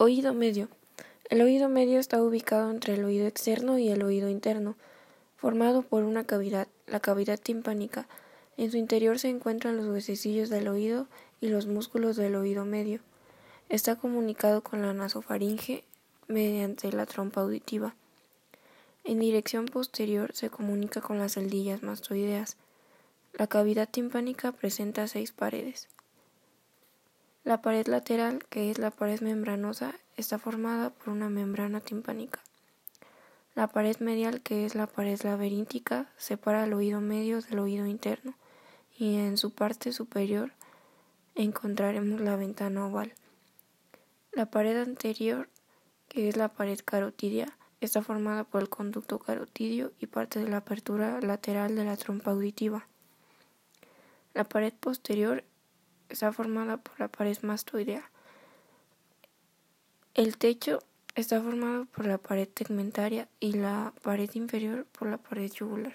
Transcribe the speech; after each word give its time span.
Oído 0.00 0.32
medio. 0.32 0.68
El 1.28 1.42
oído 1.42 1.68
medio 1.68 1.98
está 1.98 2.22
ubicado 2.22 2.70
entre 2.70 2.94
el 2.94 3.04
oído 3.04 3.26
externo 3.26 3.80
y 3.80 3.88
el 3.88 4.04
oído 4.04 4.28
interno, 4.28 4.76
formado 5.36 5.82
por 5.82 6.04
una 6.04 6.22
cavidad, 6.22 6.68
la 6.86 7.00
cavidad 7.00 7.36
timpánica. 7.36 8.06
En 8.56 8.70
su 8.70 8.76
interior 8.76 9.18
se 9.18 9.28
encuentran 9.28 9.76
los 9.76 9.86
huesecillos 9.86 10.50
del 10.50 10.68
oído 10.68 11.08
y 11.40 11.48
los 11.48 11.66
músculos 11.66 12.14
del 12.14 12.36
oído 12.36 12.64
medio. 12.64 13.00
Está 13.70 13.96
comunicado 13.96 14.62
con 14.62 14.82
la 14.82 14.94
nasofaringe 14.94 15.82
mediante 16.28 16.92
la 16.92 17.04
trompa 17.04 17.40
auditiva. 17.40 17.96
En 19.02 19.18
dirección 19.18 19.66
posterior 19.66 20.30
se 20.32 20.48
comunica 20.48 21.00
con 21.00 21.18
las 21.18 21.34
celdillas 21.34 21.82
mastoideas. 21.82 22.56
La 23.32 23.48
cavidad 23.48 23.88
timpánica 23.88 24.52
presenta 24.52 25.08
seis 25.08 25.32
paredes. 25.32 25.88
La 27.48 27.62
pared 27.62 27.86
lateral, 27.86 28.44
que 28.50 28.70
es 28.70 28.76
la 28.78 28.90
pared 28.90 29.22
membranosa, 29.22 29.94
está 30.18 30.38
formada 30.38 30.90
por 30.90 31.08
una 31.08 31.30
membrana 31.30 31.80
timpánica. 31.80 32.40
La 33.54 33.68
pared 33.68 33.96
medial, 34.00 34.42
que 34.42 34.66
es 34.66 34.74
la 34.74 34.86
pared 34.86 35.18
laberíntica, 35.22 36.10
separa 36.18 36.64
el 36.64 36.74
oído 36.74 37.00
medio 37.00 37.40
del 37.40 37.60
oído 37.60 37.86
interno 37.86 38.34
y 38.98 39.16
en 39.16 39.38
su 39.38 39.54
parte 39.54 39.92
superior 39.92 40.52
encontraremos 41.36 42.20
la 42.20 42.36
ventana 42.36 42.86
oval. 42.86 43.14
La 44.32 44.50
pared 44.50 44.76
anterior, 44.82 45.48
que 46.08 46.28
es 46.28 46.36
la 46.36 46.48
pared 46.48 46.78
carotidia, 46.84 47.56
está 47.80 48.02
formada 48.02 48.44
por 48.44 48.60
el 48.60 48.68
conducto 48.68 49.18
carotidio 49.20 49.92
y 49.98 50.06
parte 50.06 50.38
de 50.38 50.50
la 50.50 50.58
apertura 50.58 51.22
lateral 51.22 51.74
de 51.76 51.86
la 51.86 51.96
trompa 51.96 52.32
auditiva. 52.32 52.86
La 54.34 54.44
pared 54.44 54.74
posterior 54.78 55.44
está 56.08 56.32
formada 56.32 56.76
por 56.76 56.98
la 57.00 57.08
pared 57.08 57.36
mastoidea. 57.42 58.10
El 60.14 60.36
techo 60.36 60.80
está 61.14 61.40
formado 61.40 61.86
por 61.86 62.06
la 62.06 62.18
pared 62.18 62.48
tegmentaria 62.48 63.28
y 63.40 63.52
la 63.52 63.92
pared 64.02 64.30
inferior 64.34 64.86
por 64.86 65.08
la 65.08 65.18
pared 65.18 65.50
yugular. 65.50 65.94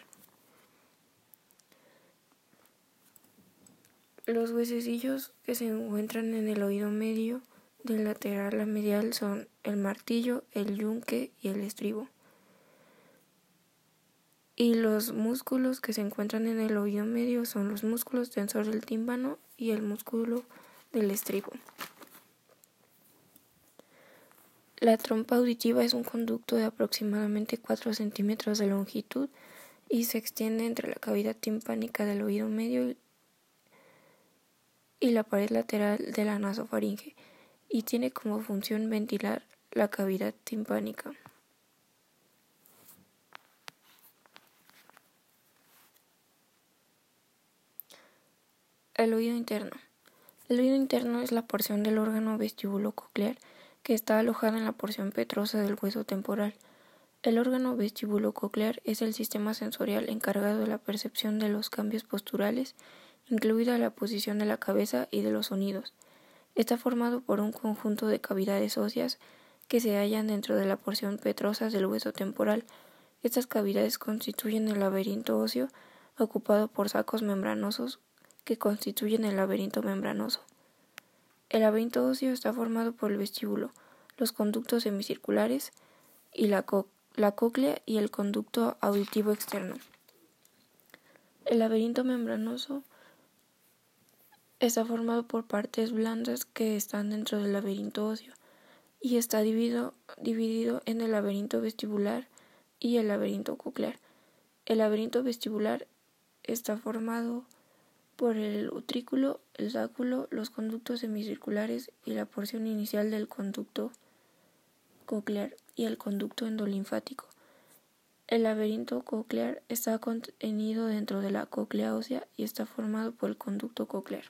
Los 4.25 4.51
huesecillos 4.51 5.33
que 5.43 5.55
se 5.55 5.67
encuentran 5.67 6.33
en 6.33 6.47
el 6.47 6.63
oído 6.63 6.89
medio 6.89 7.41
del 7.83 8.05
lateral 8.05 8.61
a 8.61 8.65
medial 8.65 9.13
son 9.13 9.49
el 9.63 9.75
martillo, 9.75 10.43
el 10.53 10.77
yunque 10.77 11.31
y 11.41 11.49
el 11.49 11.61
estribo 11.61 12.07
y 14.55 14.75
los 14.75 15.13
músculos 15.13 15.81
que 15.81 15.93
se 15.93 16.01
encuentran 16.01 16.47
en 16.47 16.59
el 16.59 16.77
oído 16.77 17.05
medio 17.05 17.45
son 17.45 17.69
los 17.69 17.83
músculos 17.83 18.29
tensor 18.29 18.67
del 18.67 18.85
tímpano 18.85 19.39
y 19.57 19.71
el 19.71 19.81
músculo 19.81 20.43
del 20.91 21.11
estribo. 21.11 21.51
La 24.77 24.97
trompa 24.97 25.37
auditiva 25.37 25.83
es 25.83 25.93
un 25.93 26.03
conducto 26.03 26.57
de 26.57 26.65
aproximadamente 26.65 27.57
4 27.57 27.93
centímetros 27.93 28.57
de 28.57 28.67
longitud 28.67 29.29
y 29.89 30.05
se 30.05 30.17
extiende 30.17 30.65
entre 30.65 30.89
la 30.89 30.95
cavidad 30.95 31.35
timpánica 31.35 32.05
del 32.05 32.21
oído 32.21 32.49
medio 32.49 32.95
y 34.99 35.11
la 35.11 35.23
pared 35.23 35.49
lateral 35.51 36.11
de 36.11 36.25
la 36.25 36.39
nasofaringe 36.39 37.15
y 37.69 37.83
tiene 37.83 38.11
como 38.11 38.41
función 38.41 38.89
ventilar 38.89 39.43
la 39.71 39.87
cavidad 39.87 40.33
timpánica. 40.43 41.13
El 49.03 49.13
oído 49.13 49.35
interno. 49.35 49.75
El 50.47 50.61
oído 50.61 50.77
interno 50.77 51.19
es 51.19 51.33
la 51.33 51.41
porción 51.41 51.83
del 51.83 51.97
órgano 51.97 52.37
vestibulo-coclear 52.37 53.37
que 53.83 53.93
está 53.93 54.17
alojada 54.17 54.57
en 54.57 54.63
la 54.63 54.71
porción 54.71 55.11
petrosa 55.11 55.61
del 55.61 55.75
hueso 55.75 56.05
temporal. 56.05 56.53
El 57.21 57.37
órgano 57.37 57.75
vestibulo-coclear 57.75 58.81
es 58.85 59.01
el 59.01 59.13
sistema 59.13 59.55
sensorial 59.55 60.07
encargado 60.07 60.59
de 60.59 60.67
la 60.67 60.77
percepción 60.77 61.37
de 61.37 61.49
los 61.49 61.69
cambios 61.69 62.05
posturales, 62.05 62.75
incluida 63.29 63.77
la 63.77 63.89
posición 63.89 64.39
de 64.39 64.45
la 64.45 64.55
cabeza 64.55 65.09
y 65.11 65.19
de 65.19 65.31
los 65.31 65.47
sonidos. 65.47 65.93
Está 66.55 66.77
formado 66.77 67.19
por 67.19 67.41
un 67.41 67.51
conjunto 67.51 68.07
de 68.07 68.21
cavidades 68.21 68.77
óseas 68.77 69.19
que 69.67 69.81
se 69.81 69.97
hallan 69.97 70.27
dentro 70.27 70.55
de 70.55 70.65
la 70.65 70.77
porción 70.77 71.17
petrosa 71.17 71.69
del 71.69 71.87
hueso 71.87 72.13
temporal. 72.13 72.63
Estas 73.21 73.47
cavidades 73.47 73.97
constituyen 73.97 74.69
el 74.69 74.79
laberinto 74.79 75.37
óseo 75.37 75.67
ocupado 76.17 76.69
por 76.69 76.87
sacos 76.87 77.21
membranosos 77.21 77.99
que 78.43 78.57
constituyen 78.57 79.25
el 79.25 79.37
laberinto 79.37 79.81
membranoso. 79.81 80.41
El 81.49 81.61
laberinto 81.61 82.05
óseo 82.05 82.33
está 82.33 82.51
formado 82.53 82.93
por 82.93 83.11
el 83.11 83.17
vestíbulo, 83.17 83.71
los 84.17 84.31
conductos 84.31 84.83
semicirculares 84.83 85.71
y 86.33 86.47
la, 86.47 86.65
la 87.15 87.31
cóclea 87.33 87.81
y 87.85 87.97
el 87.97 88.11
conducto 88.11 88.77
auditivo 88.81 89.31
externo. 89.31 89.75
El 91.45 91.59
laberinto 91.59 92.03
membranoso 92.03 92.83
está 94.59 94.85
formado 94.85 95.23
por 95.23 95.45
partes 95.45 95.91
blandas 95.91 96.45
que 96.45 96.75
están 96.75 97.09
dentro 97.09 97.37
del 97.41 97.53
laberinto 97.53 98.07
óseo 98.07 98.33
y 99.01 99.17
está 99.17 99.41
dividido, 99.41 99.93
dividido 100.21 100.81
en 100.85 101.01
el 101.01 101.11
laberinto 101.11 101.59
vestibular 101.59 102.27
y 102.79 102.97
el 102.97 103.09
laberinto 103.09 103.57
coclear. 103.57 103.99
El 104.65 104.77
laberinto 104.77 105.21
vestibular 105.23 105.85
está 106.43 106.77
formado 106.77 107.43
por 108.23 108.37
el 108.37 108.69
utrículo, 108.69 109.41
el 109.53 109.69
sáculo, 109.71 110.29
los 110.31 110.49
conductos 110.49 111.01
semicirculares 111.01 111.91
y 112.05 112.11
la 112.11 112.25
porción 112.25 112.67
inicial 112.67 113.11
del 113.11 113.27
conducto 113.27 113.91
coclear 115.05 115.57
y 115.75 115.83
el 115.83 115.97
conducto 115.97 116.47
endolinfático. 116.47 117.25
El 118.27 118.43
laberinto 118.43 119.01
coclear 119.01 119.61
está 119.67 119.97
contenido 119.97 120.87
dentro 120.87 121.19
de 121.19 121.31
la 121.31 121.47
cóclea 121.47 121.93
ósea 121.93 122.25
y 122.37 122.43
está 122.43 122.65
formado 122.65 123.11
por 123.11 123.29
el 123.29 123.35
conducto 123.35 123.89
coclear. 123.89 124.23